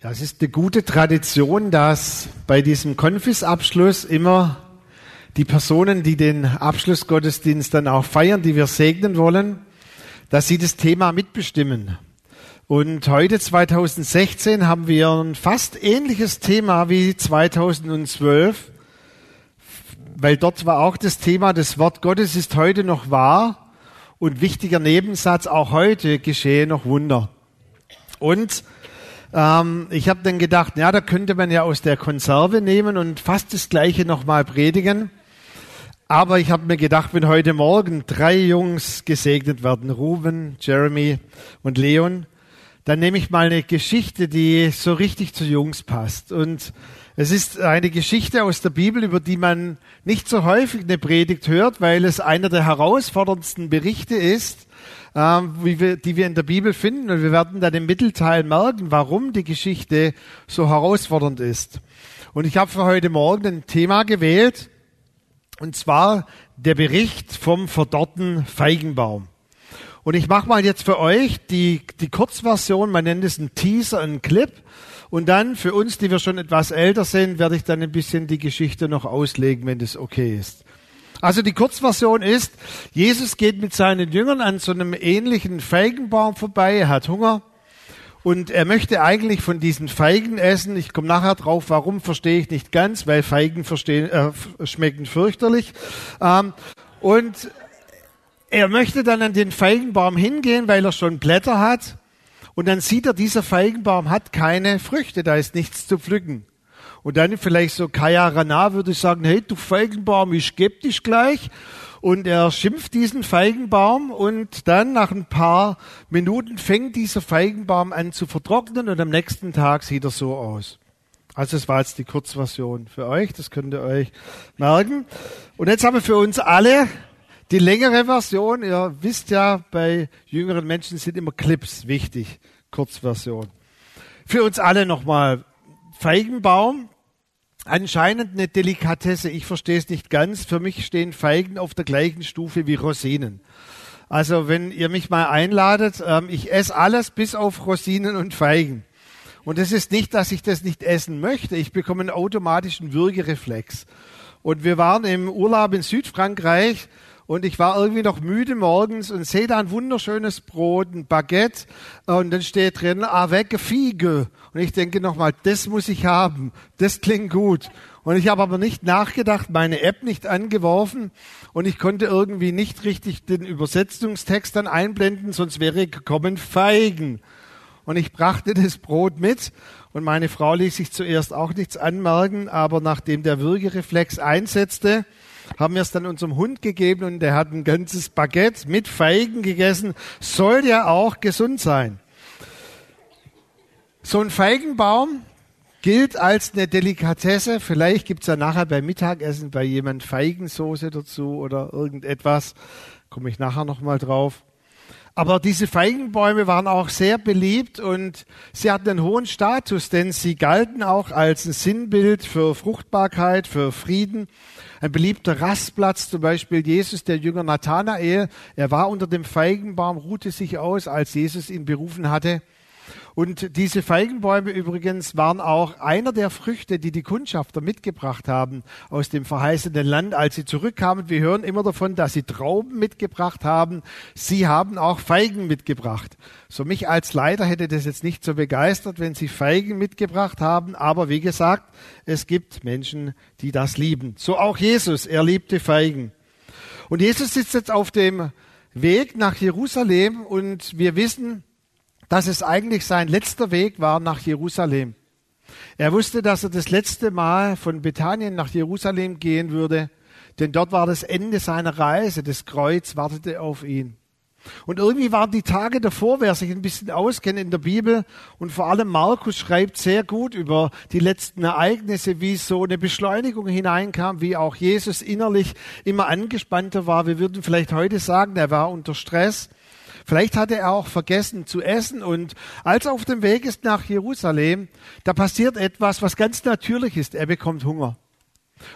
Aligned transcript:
Ja, 0.00 0.12
es 0.12 0.20
ist 0.20 0.40
eine 0.40 0.48
gute 0.48 0.84
Tradition, 0.84 1.72
dass 1.72 2.28
bei 2.46 2.62
diesem 2.62 2.96
Konfisabschluss 2.96 4.04
immer 4.04 4.58
die 5.36 5.44
Personen, 5.44 6.04
die 6.04 6.16
den 6.16 6.44
Abschlussgottesdienst 6.44 7.74
dann 7.74 7.88
auch 7.88 8.04
feiern, 8.04 8.42
die 8.42 8.54
wir 8.54 8.68
segnen 8.68 9.16
wollen, 9.16 9.58
dass 10.30 10.46
sie 10.46 10.56
das 10.56 10.76
Thema 10.76 11.10
mitbestimmen. 11.10 11.98
Und 12.68 13.08
heute 13.08 13.40
2016 13.40 14.68
haben 14.68 14.86
wir 14.86 15.08
ein 15.10 15.34
fast 15.34 15.82
ähnliches 15.82 16.38
Thema 16.38 16.88
wie 16.88 17.16
2012, 17.16 18.70
weil 20.16 20.36
dort 20.36 20.64
war 20.64 20.78
auch 20.78 20.96
das 20.96 21.18
Thema, 21.18 21.52
das 21.52 21.76
Wort 21.76 22.02
Gottes 22.02 22.36
ist 22.36 22.54
heute 22.54 22.84
noch 22.84 23.10
wahr 23.10 23.72
und 24.20 24.40
wichtiger 24.40 24.78
Nebensatz, 24.78 25.48
auch 25.48 25.72
heute 25.72 26.20
geschehe 26.20 26.68
noch 26.68 26.84
Wunder. 26.84 27.30
Und 28.20 28.62
ähm, 29.32 29.86
ich 29.90 30.08
habe 30.08 30.20
dann 30.22 30.38
gedacht, 30.38 30.76
ja, 30.76 30.92
da 30.92 31.00
könnte 31.00 31.34
man 31.34 31.50
ja 31.50 31.62
aus 31.62 31.82
der 31.82 31.96
Konserve 31.96 32.60
nehmen 32.60 32.96
und 32.96 33.20
fast 33.20 33.52
das 33.54 33.68
Gleiche 33.68 34.04
nochmal 34.04 34.44
predigen. 34.44 35.10
Aber 36.08 36.38
ich 36.38 36.50
habe 36.50 36.64
mir 36.66 36.78
gedacht, 36.78 37.10
wenn 37.12 37.28
heute 37.28 37.52
Morgen 37.52 38.04
drei 38.06 38.36
Jungs 38.38 39.04
gesegnet 39.04 39.62
werden, 39.62 39.90
Ruben, 39.90 40.56
Jeremy 40.58 41.18
und 41.62 41.76
Leon, 41.76 42.24
dann 42.88 43.00
nehme 43.00 43.18
ich 43.18 43.30
mal 43.30 43.46
eine 43.46 43.62
Geschichte, 43.62 44.28
die 44.28 44.70
so 44.70 44.94
richtig 44.94 45.34
zu 45.34 45.44
Jungs 45.44 45.82
passt. 45.82 46.32
Und 46.32 46.72
es 47.16 47.30
ist 47.30 47.60
eine 47.60 47.90
Geschichte 47.90 48.44
aus 48.44 48.62
der 48.62 48.70
Bibel, 48.70 49.04
über 49.04 49.20
die 49.20 49.36
man 49.36 49.76
nicht 50.04 50.28
so 50.28 50.42
häufig 50.44 50.84
eine 50.84 50.96
Predigt 50.96 51.48
hört, 51.48 51.80
weil 51.82 52.06
es 52.06 52.18
einer 52.18 52.48
der 52.48 52.64
herausforderndsten 52.64 53.68
Berichte 53.68 54.14
ist 54.14 54.68
ähm, 55.14 55.54
die 55.64 56.16
wir 56.16 56.26
in 56.26 56.34
der 56.34 56.42
Bibel 56.42 56.72
finden. 56.72 57.10
Und 57.10 57.22
wir 57.22 57.32
werden 57.32 57.60
dann 57.60 57.74
im 57.74 57.86
Mittelteil 57.86 58.42
merken, 58.42 58.90
warum 58.90 59.32
die 59.32 59.44
Geschichte 59.44 60.14
so 60.46 60.68
herausfordernd 60.68 61.40
ist. 61.40 61.80
Und 62.32 62.46
ich 62.46 62.56
habe 62.56 62.70
für 62.70 62.84
heute 62.84 63.10
Morgen 63.10 63.46
ein 63.46 63.66
Thema 63.66 64.04
gewählt, 64.04 64.70
und 65.60 65.74
zwar 65.74 66.26
der 66.56 66.74
Bericht 66.74 67.32
vom 67.32 67.68
verdorrten 67.68 68.46
Feigenbaum. 68.46 69.28
Und 70.08 70.14
ich 70.14 70.26
mache 70.26 70.48
mal 70.48 70.64
jetzt 70.64 70.84
für 70.84 70.98
euch 70.98 71.38
die, 71.50 71.82
die 72.00 72.08
Kurzversion, 72.08 72.90
man 72.90 73.04
nennt 73.04 73.24
es 73.24 73.38
einen 73.38 73.54
Teaser, 73.54 74.00
einen 74.00 74.22
Clip. 74.22 74.50
Und 75.10 75.28
dann 75.28 75.54
für 75.54 75.74
uns, 75.74 75.98
die 75.98 76.10
wir 76.10 76.18
schon 76.18 76.38
etwas 76.38 76.70
älter 76.70 77.04
sind, 77.04 77.38
werde 77.38 77.56
ich 77.56 77.64
dann 77.64 77.82
ein 77.82 77.92
bisschen 77.92 78.26
die 78.26 78.38
Geschichte 78.38 78.88
noch 78.88 79.04
auslegen, 79.04 79.66
wenn 79.66 79.78
das 79.78 79.98
okay 79.98 80.34
ist. 80.34 80.64
Also 81.20 81.42
die 81.42 81.52
Kurzversion 81.52 82.22
ist, 82.22 82.54
Jesus 82.94 83.36
geht 83.36 83.60
mit 83.60 83.74
seinen 83.74 84.10
Jüngern 84.10 84.40
an 84.40 84.58
so 84.58 84.72
einem 84.72 84.94
ähnlichen 84.98 85.60
Feigenbaum 85.60 86.36
vorbei, 86.36 86.78
er 86.78 86.88
hat 86.88 87.10
Hunger 87.10 87.42
und 88.22 88.48
er 88.48 88.64
möchte 88.64 89.02
eigentlich 89.02 89.42
von 89.42 89.60
diesen 89.60 89.88
Feigen 89.88 90.38
essen. 90.38 90.74
Ich 90.78 90.94
komme 90.94 91.08
nachher 91.08 91.34
drauf, 91.34 91.66
warum 91.68 92.00
verstehe 92.00 92.40
ich 92.40 92.48
nicht 92.48 92.72
ganz, 92.72 93.06
weil 93.06 93.22
Feigen 93.22 93.62
verstehen, 93.62 94.08
äh, 94.08 94.66
schmecken 94.66 95.04
fürchterlich. 95.04 95.74
Ähm, 96.22 96.54
und 97.02 97.50
er 98.50 98.68
möchte 98.68 99.04
dann 99.04 99.22
an 99.22 99.32
den 99.32 99.52
Feigenbaum 99.52 100.16
hingehen, 100.16 100.68
weil 100.68 100.84
er 100.84 100.92
schon 100.92 101.18
Blätter 101.18 101.58
hat. 101.58 101.98
Und 102.54 102.66
dann 102.66 102.80
sieht 102.80 103.06
er, 103.06 103.12
dieser 103.12 103.42
Feigenbaum 103.42 104.10
hat 104.10 104.32
keine 104.32 104.78
Früchte, 104.78 105.22
da 105.22 105.36
ist 105.36 105.54
nichts 105.54 105.86
zu 105.86 105.98
pflücken. 105.98 106.44
Und 107.02 107.16
dann 107.16 107.38
vielleicht 107.38 107.74
so 107.74 107.88
Kaya 107.88 108.26
Rana 108.28 108.72
würde 108.72 108.94
sagen, 108.94 109.24
hey, 109.24 109.40
du 109.40 109.54
Feigenbaum, 109.54 110.32
ich 110.32 110.56
geb 110.56 110.80
dich 110.80 111.02
gleich. 111.02 111.50
Und 112.00 112.26
er 112.26 112.50
schimpft 112.50 112.94
diesen 112.94 113.22
Feigenbaum 113.22 114.10
und 114.10 114.68
dann 114.68 114.92
nach 114.92 115.10
ein 115.10 115.24
paar 115.24 115.78
Minuten 116.10 116.56
fängt 116.58 116.94
dieser 116.96 117.20
Feigenbaum 117.20 117.92
an 117.92 118.12
zu 118.12 118.26
vertrocknen 118.26 118.88
und 118.88 119.00
am 119.00 119.08
nächsten 119.08 119.52
Tag 119.52 119.82
sieht 119.82 120.04
er 120.04 120.10
so 120.10 120.36
aus. 120.36 120.78
Also 121.34 121.56
das 121.56 121.68
war 121.68 121.80
jetzt 121.80 121.98
die 121.98 122.04
Kurzversion 122.04 122.86
für 122.86 123.06
euch, 123.06 123.32
das 123.32 123.50
könnt 123.50 123.74
ihr 123.74 123.82
euch 123.82 124.12
merken. 124.56 125.06
Und 125.56 125.68
jetzt 125.68 125.84
haben 125.84 125.94
wir 125.94 126.02
für 126.02 126.16
uns 126.16 126.38
alle 126.38 126.88
die 127.50 127.58
längere 127.58 128.04
Version. 128.04 128.62
Ihr 128.62 128.94
wisst 129.00 129.30
ja, 129.30 129.64
bei 129.70 130.08
jüngeren 130.26 130.66
Menschen 130.66 130.98
sind 130.98 131.16
immer 131.16 131.32
Clips 131.32 131.86
wichtig, 131.86 132.40
Kurzversion. 132.70 133.48
Für 134.26 134.44
uns 134.44 134.58
alle 134.58 134.84
nochmal 134.84 135.44
Feigenbaum, 135.98 136.90
anscheinend 137.64 138.32
eine 138.32 138.48
Delikatesse. 138.48 139.30
Ich 139.30 139.46
verstehe 139.46 139.78
es 139.78 139.88
nicht 139.88 140.10
ganz. 140.10 140.44
Für 140.44 140.60
mich 140.60 140.84
stehen 140.84 141.12
Feigen 141.12 141.58
auf 141.58 141.74
der 141.74 141.84
gleichen 141.84 142.22
Stufe 142.22 142.66
wie 142.66 142.74
Rosinen. 142.74 143.40
Also 144.08 144.48
wenn 144.48 144.72
ihr 144.72 144.88
mich 144.88 145.10
mal 145.10 145.28
einladet, 145.28 146.02
ähm, 146.06 146.28
ich 146.30 146.52
esse 146.52 146.74
alles 146.74 147.10
bis 147.10 147.34
auf 147.34 147.66
Rosinen 147.66 148.16
und 148.16 148.34
Feigen. 148.34 148.84
Und 149.44 149.58
es 149.58 149.72
ist 149.72 149.92
nicht, 149.92 150.14
dass 150.14 150.32
ich 150.32 150.42
das 150.42 150.62
nicht 150.62 150.82
essen 150.82 151.20
möchte. 151.20 151.56
Ich 151.56 151.72
bekomme 151.72 152.02
einen 152.02 152.10
automatischen 152.10 152.92
Würgereflex. 152.92 153.86
Und 154.42 154.64
wir 154.64 154.78
waren 154.78 155.04
im 155.04 155.28
Urlaub 155.28 155.74
in 155.74 155.82
Südfrankreich 155.82 156.88
und 157.28 157.44
ich 157.44 157.58
war 157.58 157.76
irgendwie 157.76 158.02
noch 158.02 158.22
müde 158.22 158.54
morgens 158.54 159.10
und 159.10 159.22
sehe 159.26 159.46
da 159.46 159.58
ein 159.58 159.70
wunderschönes 159.70 160.40
Brot, 160.40 160.94
ein 160.94 161.06
Baguette 161.06 161.66
und 162.06 162.30
dann 162.30 162.40
steht 162.40 162.80
drin, 162.80 163.04
avec 163.04 163.60
figue. 163.60 164.28
Und 164.54 164.60
ich 164.60 164.72
denke 164.72 165.02
nochmal, 165.02 165.34
das 165.42 165.66
muss 165.66 165.90
ich 165.90 166.06
haben, 166.06 166.52
das 166.78 167.02
klingt 167.02 167.30
gut. 167.30 167.68
Und 168.02 168.16
ich 168.16 168.28
habe 168.28 168.40
aber 168.40 168.56
nicht 168.56 168.82
nachgedacht, 168.82 169.50
meine 169.50 169.82
App 169.82 170.02
nicht 170.02 170.26
angeworfen 170.26 171.10
und 171.52 171.66
ich 171.66 171.78
konnte 171.78 172.06
irgendwie 172.06 172.50
nicht 172.50 172.84
richtig 172.84 173.26
den 173.26 173.44
Übersetzungstext 173.44 174.56
dann 174.56 174.66
einblenden, 174.66 175.34
sonst 175.34 175.60
wäre 175.60 175.86
gekommen 175.86 176.38
Feigen. 176.38 177.20
Und 177.84 177.96
ich 177.96 178.10
brachte 178.10 178.54
das 178.54 178.78
Brot 178.78 179.20
mit 179.20 179.52
und 179.92 180.02
meine 180.02 180.30
Frau 180.30 180.54
ließ 180.54 180.76
sich 180.76 180.92
zuerst 180.92 181.34
auch 181.34 181.52
nichts 181.52 181.76
anmerken, 181.76 182.48
aber 182.48 182.80
nachdem 182.80 183.22
der 183.22 183.38
Würgereflex 183.38 184.18
einsetzte, 184.18 185.04
haben 185.56 185.74
wir 185.74 185.82
es 185.82 185.90
dann 185.90 186.06
unserem 186.06 186.36
Hund 186.36 186.62
gegeben 186.62 187.04
und 187.04 187.20
der 187.20 187.34
hat 187.34 187.52
ein 187.52 187.64
ganzes 187.64 188.08
Baguette 188.08 188.68
mit 188.68 188.88
Feigen 188.88 189.42
gegessen. 189.42 189.94
Soll 190.20 190.66
ja 190.66 190.86
auch 190.86 191.20
gesund 191.20 191.60
sein. 191.60 192.00
So 194.02 194.20
ein 194.20 194.30
Feigenbaum 194.30 195.22
gilt 195.82 196.16
als 196.16 196.52
eine 196.54 196.68
Delikatesse. 196.68 197.60
Vielleicht 197.60 198.06
gibt's 198.06 198.26
ja 198.26 198.36
nachher 198.36 198.66
beim 198.66 198.86
Mittagessen 198.86 199.50
bei 199.50 199.62
jemand 199.62 200.02
Feigensoße 200.02 200.90
dazu 200.90 201.36
oder 201.36 201.72
irgendetwas. 201.72 202.54
Komme 203.10 203.28
ich 203.30 203.38
nachher 203.38 203.64
nochmal 203.64 203.98
drauf. 203.98 204.44
Aber 205.14 205.40
diese 205.40 205.66
Feigenbäume 205.66 206.46
waren 206.46 206.68
auch 206.68 206.90
sehr 206.90 207.18
beliebt 207.18 207.80
und 207.80 208.24
sie 208.52 208.70
hatten 208.70 208.88
einen 208.88 209.02
hohen 209.02 209.26
Status, 209.26 209.88
denn 209.88 210.12
sie 210.12 210.36
galten 210.36 210.84
auch 210.84 211.10
als 211.10 211.44
ein 211.44 211.52
Sinnbild 211.52 212.24
für 212.24 212.54
Fruchtbarkeit, 212.54 213.48
für 213.48 213.72
Frieden. 213.72 214.28
Ein 214.80 214.92
beliebter 214.92 215.40
Rastplatz, 215.40 216.08
zum 216.08 216.20
Beispiel 216.20 216.64
Jesus, 216.66 217.02
der 217.04 217.16
Jünger 217.16 217.42
Nathanael, 217.42 218.28
er 218.54 218.70
war 218.70 218.88
unter 218.88 219.06
dem 219.06 219.24
Feigenbaum, 219.24 219.96
ruhte 219.96 220.30
sich 220.30 220.58
aus, 220.58 220.86
als 220.86 221.14
Jesus 221.14 221.50
ihn 221.50 221.64
berufen 221.64 222.10
hatte. 222.10 222.42
Und 223.14 223.56
diese 223.56 223.82
Feigenbäume 223.82 224.50
übrigens 224.50 225.16
waren 225.16 225.40
auch 225.40 225.80
einer 225.80 226.12
der 226.12 226.30
Früchte, 226.30 226.78
die 226.78 226.92
die 226.92 227.02
Kundschafter 227.02 227.60
mitgebracht 227.60 228.28
haben 228.28 228.62
aus 228.90 229.08
dem 229.08 229.24
verheißenen 229.24 229.86
Land, 229.86 230.14
als 230.14 230.36
sie 230.36 230.44
zurückkamen. 230.44 231.08
Wir 231.08 231.20
hören 231.20 231.44
immer 231.44 231.62
davon, 231.62 231.94
dass 231.94 232.12
sie 232.12 232.22
Trauben 232.22 232.78
mitgebracht 232.78 233.44
haben. 233.44 233.82
Sie 234.14 234.46
haben 234.46 234.78
auch 234.78 235.00
Feigen 235.00 235.46
mitgebracht. 235.46 236.16
So 236.48 236.64
mich 236.64 236.88
als 236.88 237.12
Leiter 237.14 237.44
hätte 237.44 237.68
das 237.68 237.84
jetzt 237.84 238.04
nicht 238.04 238.24
so 238.24 238.34
begeistert, 238.34 238.98
wenn 238.98 239.14
sie 239.14 239.28
Feigen 239.28 239.78
mitgebracht 239.78 240.40
haben. 240.40 240.74
Aber 240.74 241.08
wie 241.08 241.20
gesagt, 241.20 241.74
es 242.06 242.26
gibt 242.26 242.64
Menschen, 242.64 243.14
die 243.40 243.52
das 243.52 243.78
lieben. 243.78 244.14
So 244.16 244.38
auch 244.38 244.58
Jesus. 244.58 245.06
Er 245.06 245.24
liebte 245.24 245.60
Feigen. 245.60 246.12
Und 246.88 247.02
Jesus 247.02 247.34
sitzt 247.34 247.54
jetzt 247.54 247.70
auf 247.70 247.90
dem 247.90 248.30
Weg 248.74 249.16
nach 249.16 249.36
Jerusalem 249.36 250.24
und 250.24 250.78
wir 250.78 250.96
wissen, 250.96 251.42
dass 252.08 252.26
es 252.26 252.42
eigentlich 252.42 252.86
sein 252.86 253.08
letzter 253.08 253.50
Weg 253.50 253.80
war 253.80 254.00
nach 254.00 254.20
Jerusalem. 254.20 254.94
Er 255.76 255.92
wusste, 255.92 256.22
dass 256.22 256.44
er 256.44 256.50
das 256.50 256.70
letzte 256.70 257.10
Mal 257.10 257.56
von 257.56 257.82
Bethanien 257.82 258.34
nach 258.34 258.48
Jerusalem 258.48 259.18
gehen 259.18 259.50
würde, 259.50 259.90
denn 260.38 260.52
dort 260.52 260.72
war 260.72 260.86
das 260.86 261.02
Ende 261.02 261.40
seiner 261.40 261.78
Reise. 261.78 262.22
Das 262.22 262.44
Kreuz 262.44 262.96
wartete 262.96 263.40
auf 263.40 263.64
ihn. 263.64 263.96
Und 264.66 264.78
irgendwie 264.78 265.10
waren 265.10 265.30
die 265.30 265.42
Tage 265.42 265.80
davor, 265.80 266.20
wer 266.20 266.34
sich 266.34 266.50
ein 266.50 266.62
bisschen 266.62 266.90
auskennt 266.90 267.38
in 267.38 267.50
der 267.50 267.58
Bibel 267.58 268.04
und 268.38 268.52
vor 268.52 268.66
allem 268.66 268.88
Markus 268.88 269.36
schreibt 269.36 269.76
sehr 269.76 270.04
gut 270.04 270.34
über 270.34 270.70
die 270.92 271.00
letzten 271.00 271.44
Ereignisse, 271.44 272.20
wie 272.20 272.36
so 272.36 272.64
eine 272.64 272.78
Beschleunigung 272.78 273.48
hineinkam, 273.48 274.20
wie 274.20 274.36
auch 274.36 274.54
Jesus 274.54 275.02
innerlich 275.02 275.54
immer 275.84 276.06
angespannter 276.06 276.86
war. 276.86 277.06
Wir 277.06 277.18
würden 277.18 277.42
vielleicht 277.42 277.72
heute 277.72 277.98
sagen, 277.98 278.36
er 278.36 278.50
war 278.50 278.70
unter 278.70 278.94
Stress. 278.94 279.48
Vielleicht 280.08 280.38
hatte 280.38 280.56
er 280.56 280.70
auch 280.70 280.86
vergessen 280.86 281.44
zu 281.44 281.60
essen 281.60 282.02
und 282.02 282.32
als 282.64 282.86
er 282.86 282.94
auf 282.94 283.04
dem 283.04 283.20
Weg 283.20 283.44
ist 283.44 283.62
nach 283.64 283.84
Jerusalem, 283.84 284.68
da 285.04 285.12
passiert 285.12 285.58
etwas, 285.58 286.00
was 286.00 286.16
ganz 286.16 286.42
natürlich 286.44 286.96
ist. 286.96 287.14
Er 287.14 287.26
bekommt 287.26 287.66
Hunger. 287.66 287.94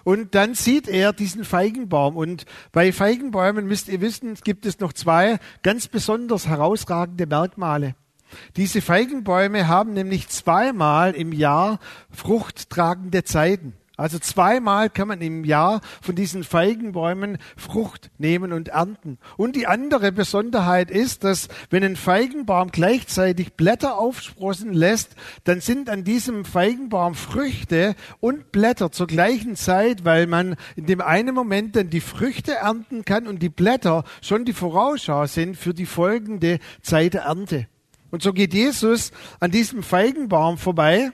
Und 0.05 0.35
dann 0.35 0.55
sieht 0.55 0.89
er 0.89 1.15
diesen 1.15 1.47
Feigenbaum. 1.47 2.19
Und 2.19 2.45
bei 2.71 2.93
Feigenbäumen 2.93 3.67
müsst 3.67 3.89
ihr 3.89 4.03
wissen, 4.03 4.35
gibt 4.45 4.67
es 4.67 4.79
noch 4.79 4.93
zwei 4.93 5.39
ganz 5.63 5.89
besonders 5.89 6.49
herausragende 6.49 7.25
Merkmale. 7.25 7.95
Diese 8.57 8.83
Feigenbäume 8.83 9.69
haben 9.69 9.95
nämlich 9.95 10.29
zweimal 10.29 11.15
im 11.15 11.33
Jahr 11.33 11.79
fruchttragende 12.11 13.25
Zeiten. 13.25 13.73
Also 13.99 14.19
zweimal 14.19 14.89
kann 14.89 15.09
man 15.09 15.21
im 15.21 15.45
Jahr 15.45 15.83
von 16.01 16.15
diesen 16.15 16.45
Feigenbäumen 16.45 17.37
Frucht 17.59 18.11
nehmen 18.17 18.53
und 18.53 18.69
ernten. 18.69 19.19
Und 19.37 19.55
die 19.55 19.67
andere 19.67 20.13
Besonderheit 20.13 20.91
ist, 20.91 21.25
dass 21.25 21.49
wenn 21.69 21.85
ein 21.85 21.97
Feigenbaum 21.97 22.71
gleichzeitig 22.71 23.53
Blätter 23.53 23.99
aufsprossen 23.99 24.73
lässt, 24.73 25.15
dann 25.45 25.61
sind 25.61 25.91
an 25.91 26.05
diesem 26.05 26.47
Feigenbaum 26.47 27.15
Früchte 27.15 27.95
und 28.19 28.51
Blätter 28.51 28.93
zur 28.93 29.07
gleichen 29.07 29.57
Zeit, 29.57 30.07
weil 30.07 30.27
man 30.27 30.57
in 30.75 30.87
dem 30.87 31.03
einen 31.03 31.35
Moment 31.35 31.77
dann 31.77 31.91
die 31.91 32.01
Früchte 32.01 32.55
ernten 32.55 33.05
kann 33.05 33.27
und 33.27 33.43
die 33.43 33.51
Blätter 33.51 34.05
schon 34.23 34.47
die 34.47 34.55
Vorausschau 34.55 35.27
sind 35.27 35.57
für 35.57 35.75
die 35.75 35.87
folgende 35.87 36.61
Zeit 36.81 37.13
der 37.13 37.23
Ernte. 37.23 37.67
Und 38.11 38.23
so 38.23 38.33
geht 38.33 38.55
Jesus 38.55 39.13
an 39.39 39.51
diesem 39.51 39.83
Feigenbaum 39.83 40.57
vorbei 40.57 41.13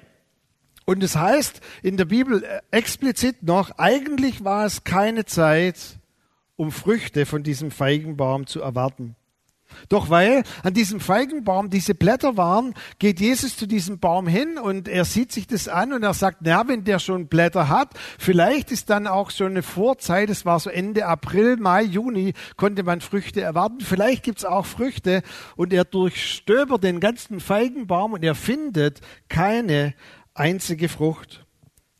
und 0.88 1.02
es 1.02 1.16
heißt 1.16 1.60
in 1.82 1.98
der 1.98 2.06
Bibel 2.06 2.42
äh, 2.42 2.60
explizit 2.70 3.42
noch, 3.42 3.72
eigentlich 3.76 4.42
war 4.42 4.64
es 4.64 4.84
keine 4.84 5.26
Zeit, 5.26 5.98
um 6.56 6.72
Früchte 6.72 7.26
von 7.26 7.42
diesem 7.42 7.70
Feigenbaum 7.70 8.46
zu 8.46 8.62
erwarten. 8.62 9.14
Doch 9.90 10.08
weil 10.08 10.44
an 10.62 10.72
diesem 10.72 10.98
Feigenbaum 10.98 11.68
diese 11.68 11.94
Blätter 11.94 12.38
waren, 12.38 12.72
geht 12.98 13.20
Jesus 13.20 13.58
zu 13.58 13.66
diesem 13.66 13.98
Baum 13.98 14.26
hin 14.26 14.56
und 14.56 14.88
er 14.88 15.04
sieht 15.04 15.30
sich 15.30 15.46
das 15.46 15.68
an 15.68 15.92
und 15.92 16.02
er 16.02 16.14
sagt, 16.14 16.38
na, 16.40 16.66
wenn 16.66 16.84
der 16.84 17.00
schon 17.00 17.26
Blätter 17.26 17.68
hat, 17.68 17.90
vielleicht 18.18 18.72
ist 18.72 18.88
dann 18.88 19.06
auch 19.06 19.30
schon 19.30 19.48
eine 19.48 19.62
Vorzeit, 19.62 20.30
es 20.30 20.46
war 20.46 20.58
so 20.58 20.70
Ende 20.70 21.04
April, 21.04 21.58
Mai, 21.58 21.82
Juni, 21.82 22.32
konnte 22.56 22.82
man 22.82 23.02
Früchte 23.02 23.42
erwarten, 23.42 23.80
vielleicht 23.80 24.22
gibt's 24.22 24.46
auch 24.46 24.64
Früchte 24.64 25.22
und 25.54 25.74
er 25.74 25.84
durchstöbert 25.84 26.82
den 26.82 26.98
ganzen 26.98 27.40
Feigenbaum 27.40 28.14
und 28.14 28.24
er 28.24 28.34
findet 28.34 29.02
keine 29.28 29.92
einzige 30.38 30.88
Frucht. 30.88 31.44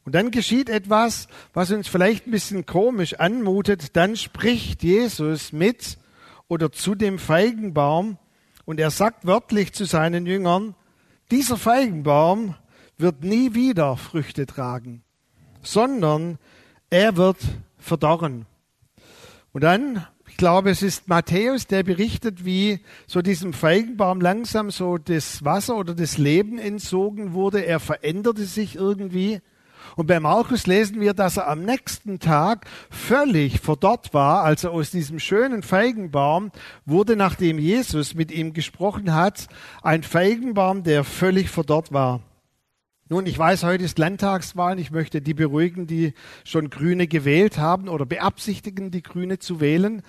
Und 0.04 0.14
dann 0.14 0.30
geschieht 0.30 0.70
etwas, 0.70 1.28
was 1.52 1.70
uns 1.70 1.86
vielleicht 1.86 2.26
ein 2.26 2.30
bisschen 2.30 2.64
komisch 2.64 3.14
anmutet. 3.14 3.94
Dann 3.96 4.16
spricht 4.16 4.82
Jesus 4.82 5.52
mit 5.52 5.98
oder 6.48 6.72
zu 6.72 6.94
dem 6.94 7.18
Feigenbaum 7.18 8.16
und 8.64 8.80
er 8.80 8.90
sagt 8.90 9.26
wörtlich 9.26 9.72
zu 9.74 9.84
seinen 9.84 10.26
Jüngern, 10.26 10.74
dieser 11.30 11.58
Feigenbaum 11.58 12.54
wird 12.96 13.22
nie 13.22 13.54
wieder 13.54 13.96
Früchte 13.96 14.46
tragen, 14.46 15.02
sondern 15.62 16.38
er 16.90 17.16
wird 17.16 17.38
verdorren. 17.76 18.46
Und 19.52 19.62
dann 19.62 20.06
glaube, 20.38 20.70
es 20.70 20.82
ist 20.82 21.08
Matthäus, 21.08 21.66
der 21.66 21.82
berichtet, 21.82 22.46
wie 22.46 22.80
so 23.06 23.20
diesem 23.20 23.52
Feigenbaum 23.52 24.22
langsam 24.22 24.70
so 24.70 24.96
das 24.96 25.44
Wasser 25.44 25.76
oder 25.76 25.94
das 25.94 26.16
Leben 26.16 26.58
entzogen 26.58 27.34
wurde. 27.34 27.66
Er 27.66 27.80
veränderte 27.80 28.44
sich 28.44 28.76
irgendwie. 28.76 29.42
Und 29.96 30.06
bei 30.06 30.20
Markus 30.20 30.66
lesen 30.66 31.00
wir, 31.00 31.12
dass 31.12 31.36
er 31.36 31.48
am 31.48 31.64
nächsten 31.64 32.20
Tag 32.20 32.66
völlig 32.88 33.60
verdorrt 33.60 34.14
war. 34.14 34.44
Also 34.44 34.70
aus 34.70 34.92
diesem 34.92 35.18
schönen 35.18 35.62
Feigenbaum 35.62 36.52
wurde, 36.86 37.16
nachdem 37.16 37.58
Jesus 37.58 38.14
mit 38.14 38.30
ihm 38.30 38.52
gesprochen 38.52 39.14
hat, 39.14 39.48
ein 39.82 40.04
Feigenbaum, 40.04 40.84
der 40.84 41.02
völlig 41.02 41.50
verdorrt 41.50 41.92
war. 41.92 42.20
Nun, 43.10 43.24
ich 43.24 43.38
weiß, 43.38 43.64
heute 43.64 43.84
ist 43.84 43.98
Landtagswahl. 43.98 44.78
Ich 44.78 44.90
möchte 44.90 45.22
die 45.22 45.32
beruhigen, 45.32 45.86
die 45.86 46.12
schon 46.44 46.68
Grüne 46.68 47.06
gewählt 47.06 47.56
haben 47.56 47.88
oder 47.88 48.04
beabsichtigen, 48.04 48.90
die 48.90 49.02
Grüne 49.02 49.38
zu 49.38 49.60
wählen. 49.60 50.02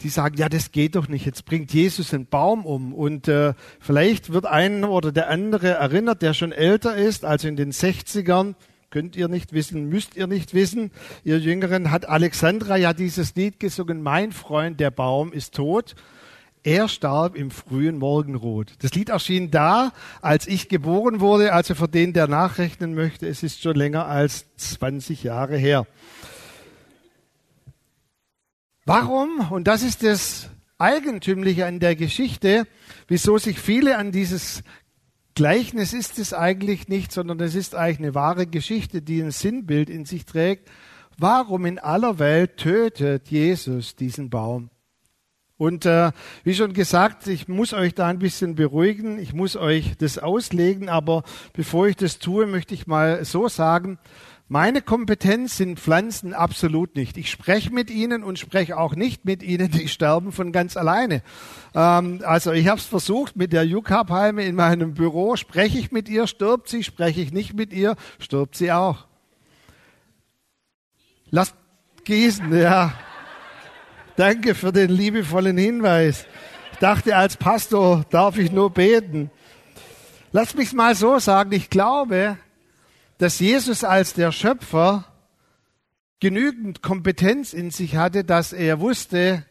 Die 0.00 0.08
sagen, 0.08 0.36
ja, 0.36 0.48
das 0.48 0.72
geht 0.72 0.96
doch 0.96 1.06
nicht. 1.06 1.24
Jetzt 1.24 1.44
bringt 1.44 1.72
Jesus 1.72 2.12
einen 2.12 2.26
Baum 2.26 2.66
um. 2.66 2.94
Und 2.94 3.28
äh, 3.28 3.54
vielleicht 3.78 4.32
wird 4.32 4.46
ein 4.46 4.82
oder 4.82 5.12
der 5.12 5.30
andere 5.30 5.68
erinnert, 5.68 6.20
der 6.20 6.34
schon 6.34 6.50
älter 6.50 6.96
ist, 6.96 7.24
also 7.24 7.46
in 7.46 7.54
den 7.54 7.70
60ern. 7.70 8.56
Könnt 8.90 9.14
ihr 9.14 9.28
nicht 9.28 9.52
wissen, 9.52 9.88
müsst 9.88 10.16
ihr 10.16 10.26
nicht 10.26 10.52
wissen. 10.52 10.90
Ihr 11.22 11.38
Jüngeren 11.38 11.92
hat 11.92 12.08
Alexandra 12.08 12.76
ja 12.76 12.92
dieses 12.92 13.36
Lied 13.36 13.60
gesungen, 13.60 14.02
Mein 14.02 14.32
Freund, 14.32 14.80
der 14.80 14.90
Baum 14.90 15.32
ist 15.32 15.54
tot. 15.54 15.94
Er 16.64 16.88
starb 16.88 17.34
im 17.34 17.50
frühen 17.50 17.98
Morgenrot. 17.98 18.74
Das 18.78 18.94
Lied 18.94 19.08
erschien 19.08 19.50
da, 19.50 19.92
als 20.20 20.46
ich 20.46 20.68
geboren 20.68 21.18
wurde, 21.18 21.52
also 21.52 21.74
für 21.74 21.88
den, 21.88 22.12
der 22.12 22.28
nachrechnen 22.28 22.94
möchte, 22.94 23.26
es 23.26 23.42
ist 23.42 23.62
schon 23.62 23.74
länger 23.74 24.06
als 24.06 24.46
20 24.56 25.24
Jahre 25.24 25.56
her. 25.56 25.86
Warum, 28.84 29.50
und 29.50 29.66
das 29.66 29.82
ist 29.82 30.04
das 30.04 30.50
Eigentümliche 30.78 31.66
an 31.66 31.80
der 31.80 31.96
Geschichte, 31.96 32.66
wieso 33.08 33.38
sich 33.38 33.58
viele 33.58 33.96
an 33.98 34.12
dieses 34.12 34.62
Gleichnis 35.34 35.94
ist 35.94 36.18
es 36.18 36.34
eigentlich 36.34 36.88
nicht, 36.88 37.10
sondern 37.10 37.40
es 37.40 37.54
ist 37.54 37.74
eigentlich 37.74 37.98
eine 37.98 38.14
wahre 38.14 38.46
Geschichte, 38.46 39.00
die 39.00 39.22
ein 39.22 39.30
Sinnbild 39.30 39.88
in 39.88 40.04
sich 40.04 40.26
trägt. 40.26 40.70
Warum 41.16 41.64
in 41.64 41.78
aller 41.78 42.18
Welt 42.18 42.58
tötet 42.58 43.28
Jesus 43.28 43.96
diesen 43.96 44.28
Baum? 44.28 44.70
Und 45.62 45.86
äh, 45.86 46.10
wie 46.42 46.54
schon 46.54 46.72
gesagt, 46.72 47.28
ich 47.28 47.46
muss 47.46 47.72
euch 47.72 47.94
da 47.94 48.08
ein 48.08 48.18
bisschen 48.18 48.56
beruhigen, 48.56 49.20
ich 49.20 49.32
muss 49.32 49.54
euch 49.54 49.96
das 49.96 50.18
auslegen, 50.18 50.88
aber 50.88 51.22
bevor 51.52 51.86
ich 51.86 51.94
das 51.94 52.18
tue, 52.18 52.48
möchte 52.48 52.74
ich 52.74 52.88
mal 52.88 53.24
so 53.24 53.46
sagen, 53.46 54.00
meine 54.48 54.82
Kompetenz 54.82 55.56
sind 55.56 55.78
Pflanzen 55.78 56.34
absolut 56.34 56.96
nicht. 56.96 57.16
Ich 57.16 57.30
spreche 57.30 57.72
mit 57.72 57.90
ihnen 57.90 58.24
und 58.24 58.40
spreche 58.40 58.76
auch 58.76 58.96
nicht 58.96 59.24
mit 59.24 59.40
ihnen, 59.40 59.70
die 59.70 59.86
sterben 59.86 60.32
von 60.32 60.50
ganz 60.50 60.76
alleine. 60.76 61.22
Ähm, 61.76 62.22
also 62.24 62.50
ich 62.50 62.66
habe 62.66 62.80
es 62.80 62.86
versucht 62.86 63.36
mit 63.36 63.52
der 63.52 63.64
Juka-Palme 63.64 64.44
in 64.44 64.56
meinem 64.56 64.94
Büro. 64.94 65.36
Spreche 65.36 65.78
ich 65.78 65.92
mit 65.92 66.08
ihr, 66.08 66.26
stirbt 66.26 66.70
sie. 66.70 66.82
Spreche 66.82 67.20
ich 67.20 67.32
nicht 67.32 67.54
mit 67.54 67.72
ihr, 67.72 67.94
stirbt 68.18 68.56
sie 68.56 68.72
auch. 68.72 69.06
Lasst 71.30 71.54
gießen, 72.04 72.52
ja. 72.52 72.94
Danke 74.16 74.54
für 74.54 74.72
den 74.72 74.90
liebevollen 74.90 75.56
Hinweis. 75.56 76.26
Ich 76.72 76.78
dachte, 76.78 77.16
als 77.16 77.36
Pastor 77.36 78.04
darf 78.10 78.36
ich 78.36 78.52
nur 78.52 78.70
beten. 78.70 79.30
Lass 80.32 80.54
mich 80.54 80.74
mal 80.74 80.94
so 80.94 81.18
sagen, 81.18 81.52
ich 81.52 81.70
glaube, 81.70 82.36
dass 83.16 83.38
Jesus 83.38 83.84
als 83.84 84.12
der 84.12 84.30
Schöpfer 84.30 85.06
genügend 86.20 86.82
Kompetenz 86.82 87.54
in 87.54 87.70
sich 87.70 87.96
hatte, 87.96 88.22
dass 88.22 88.52
er 88.52 88.80
wusste, 88.80 89.46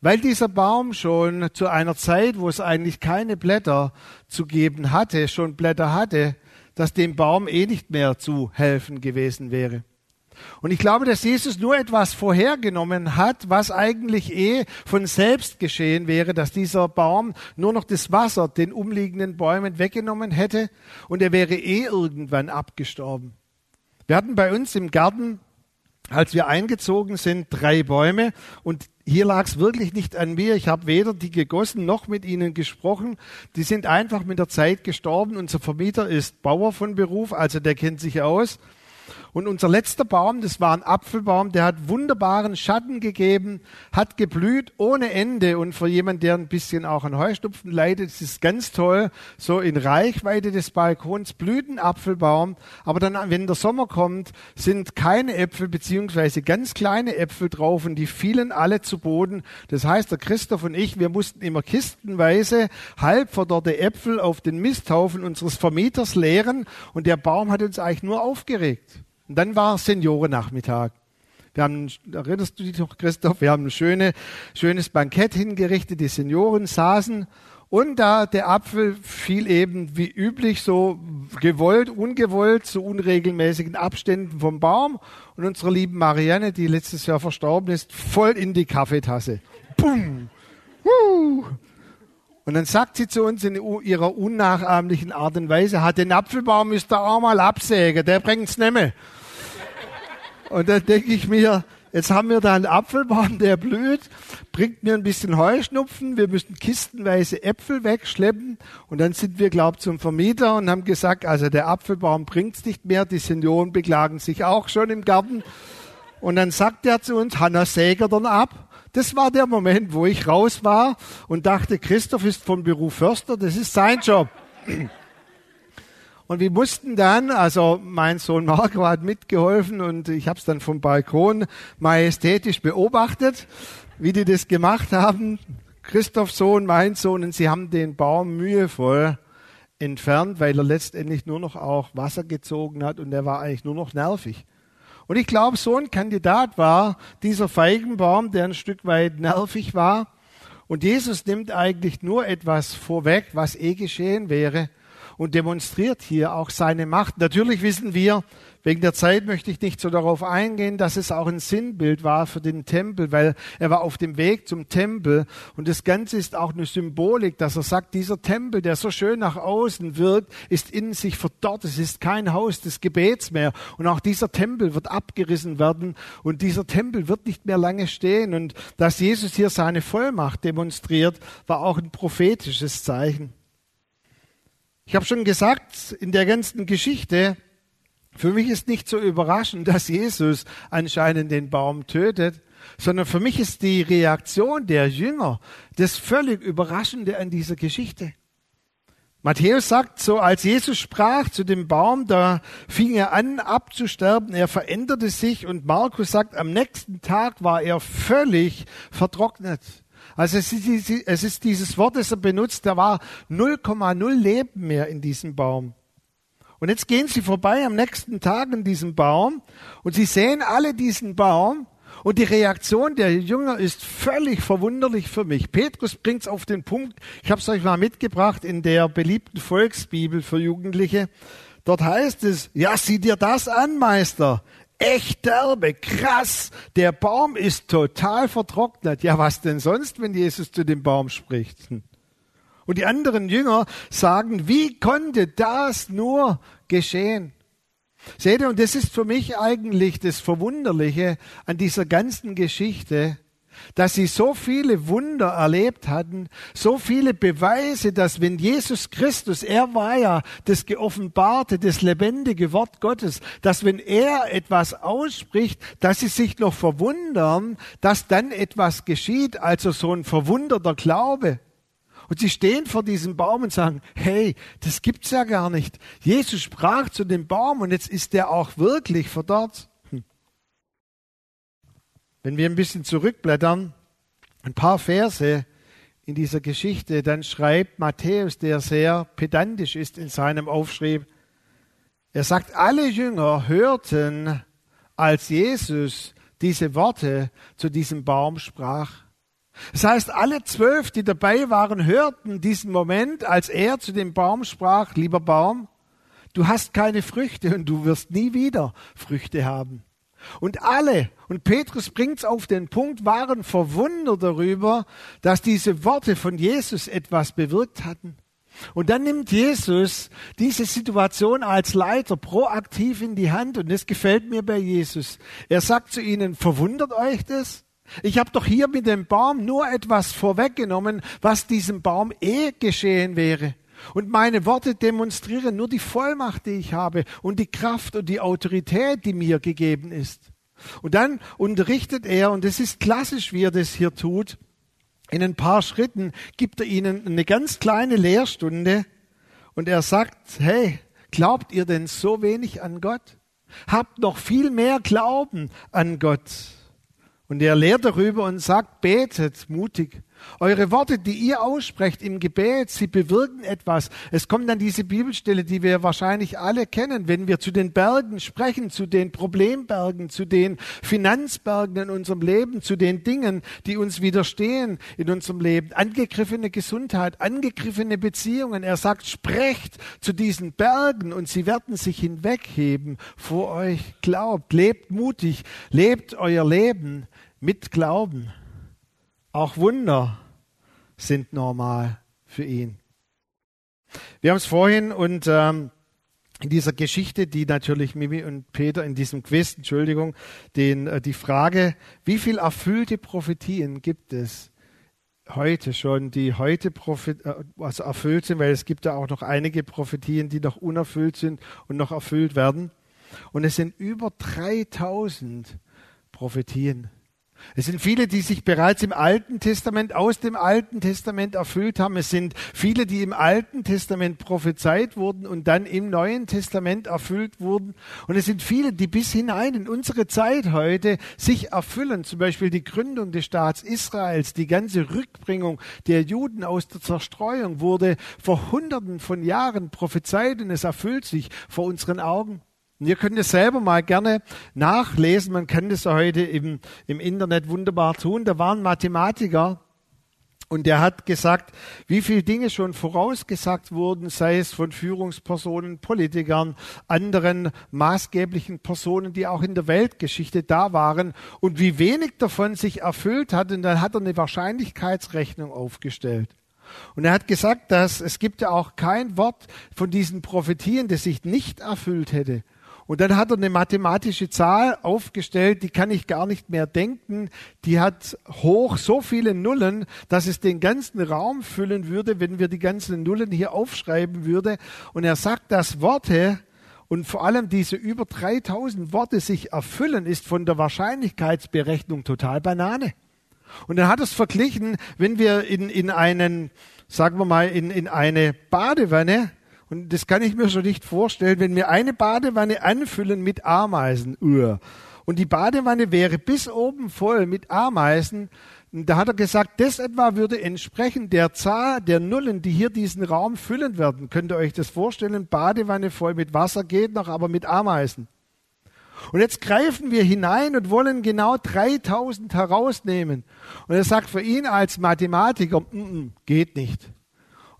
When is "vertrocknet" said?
208.90-209.60, 238.28-239.02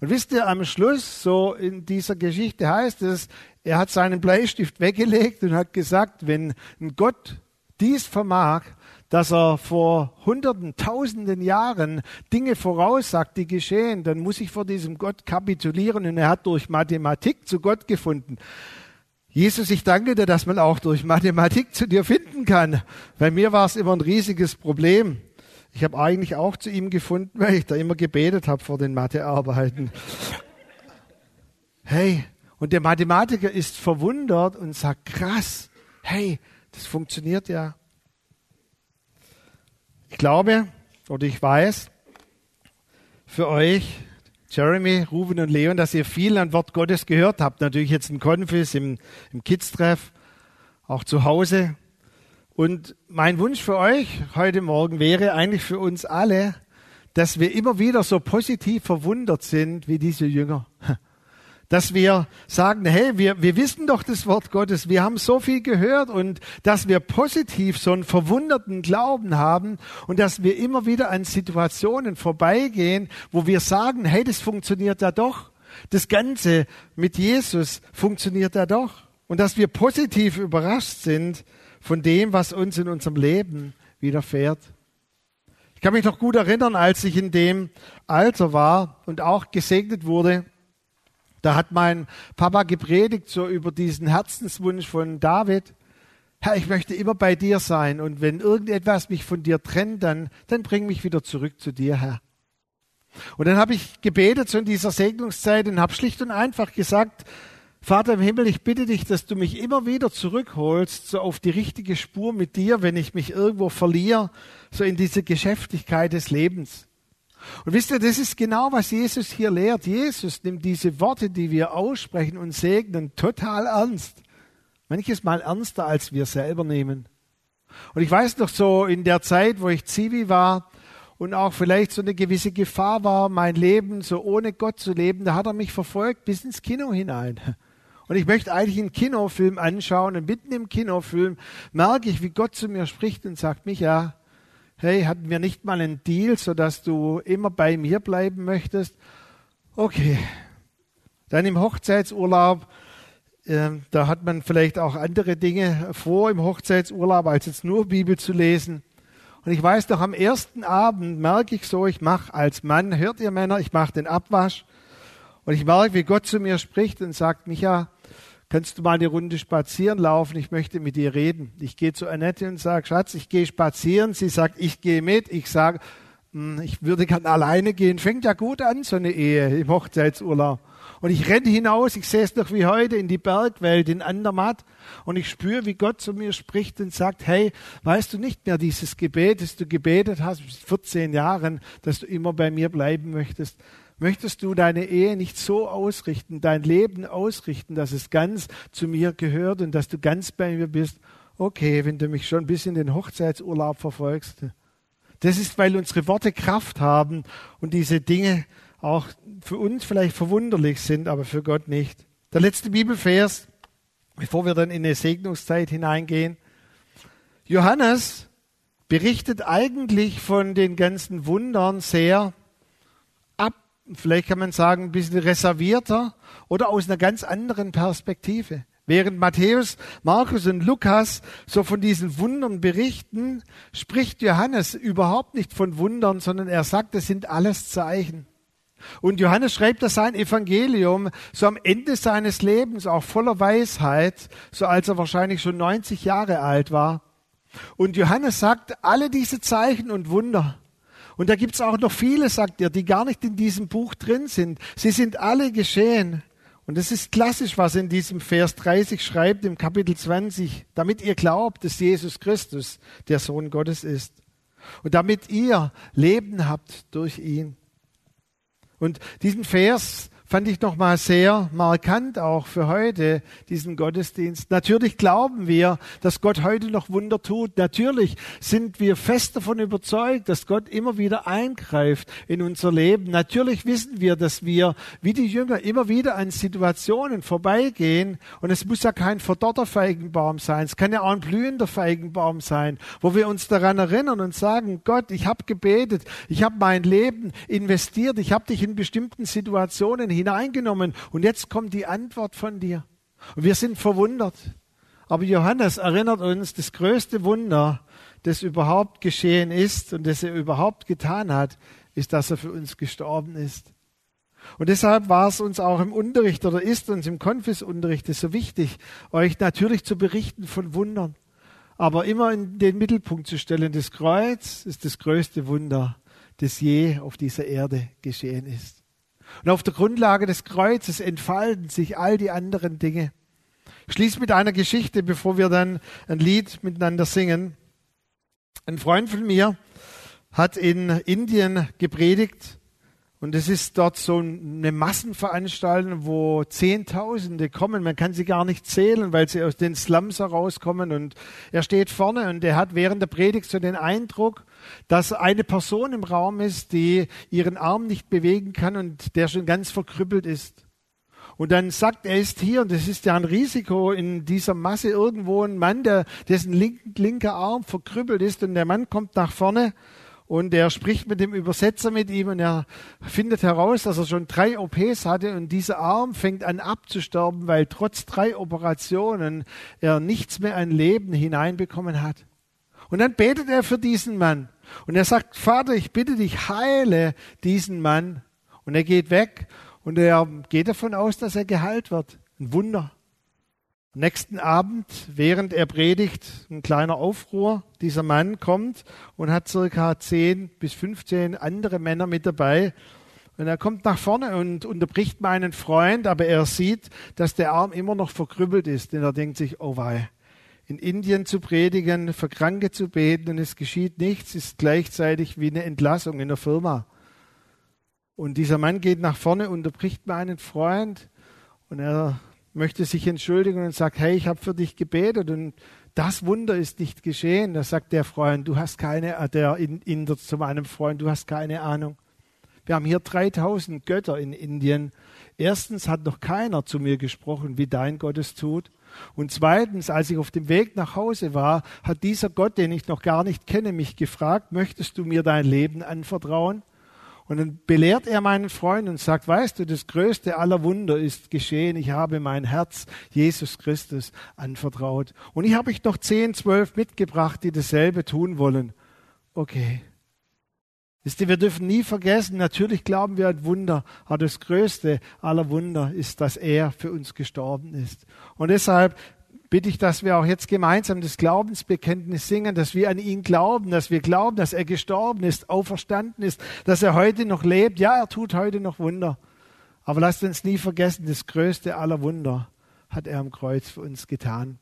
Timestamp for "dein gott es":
437.66-438.34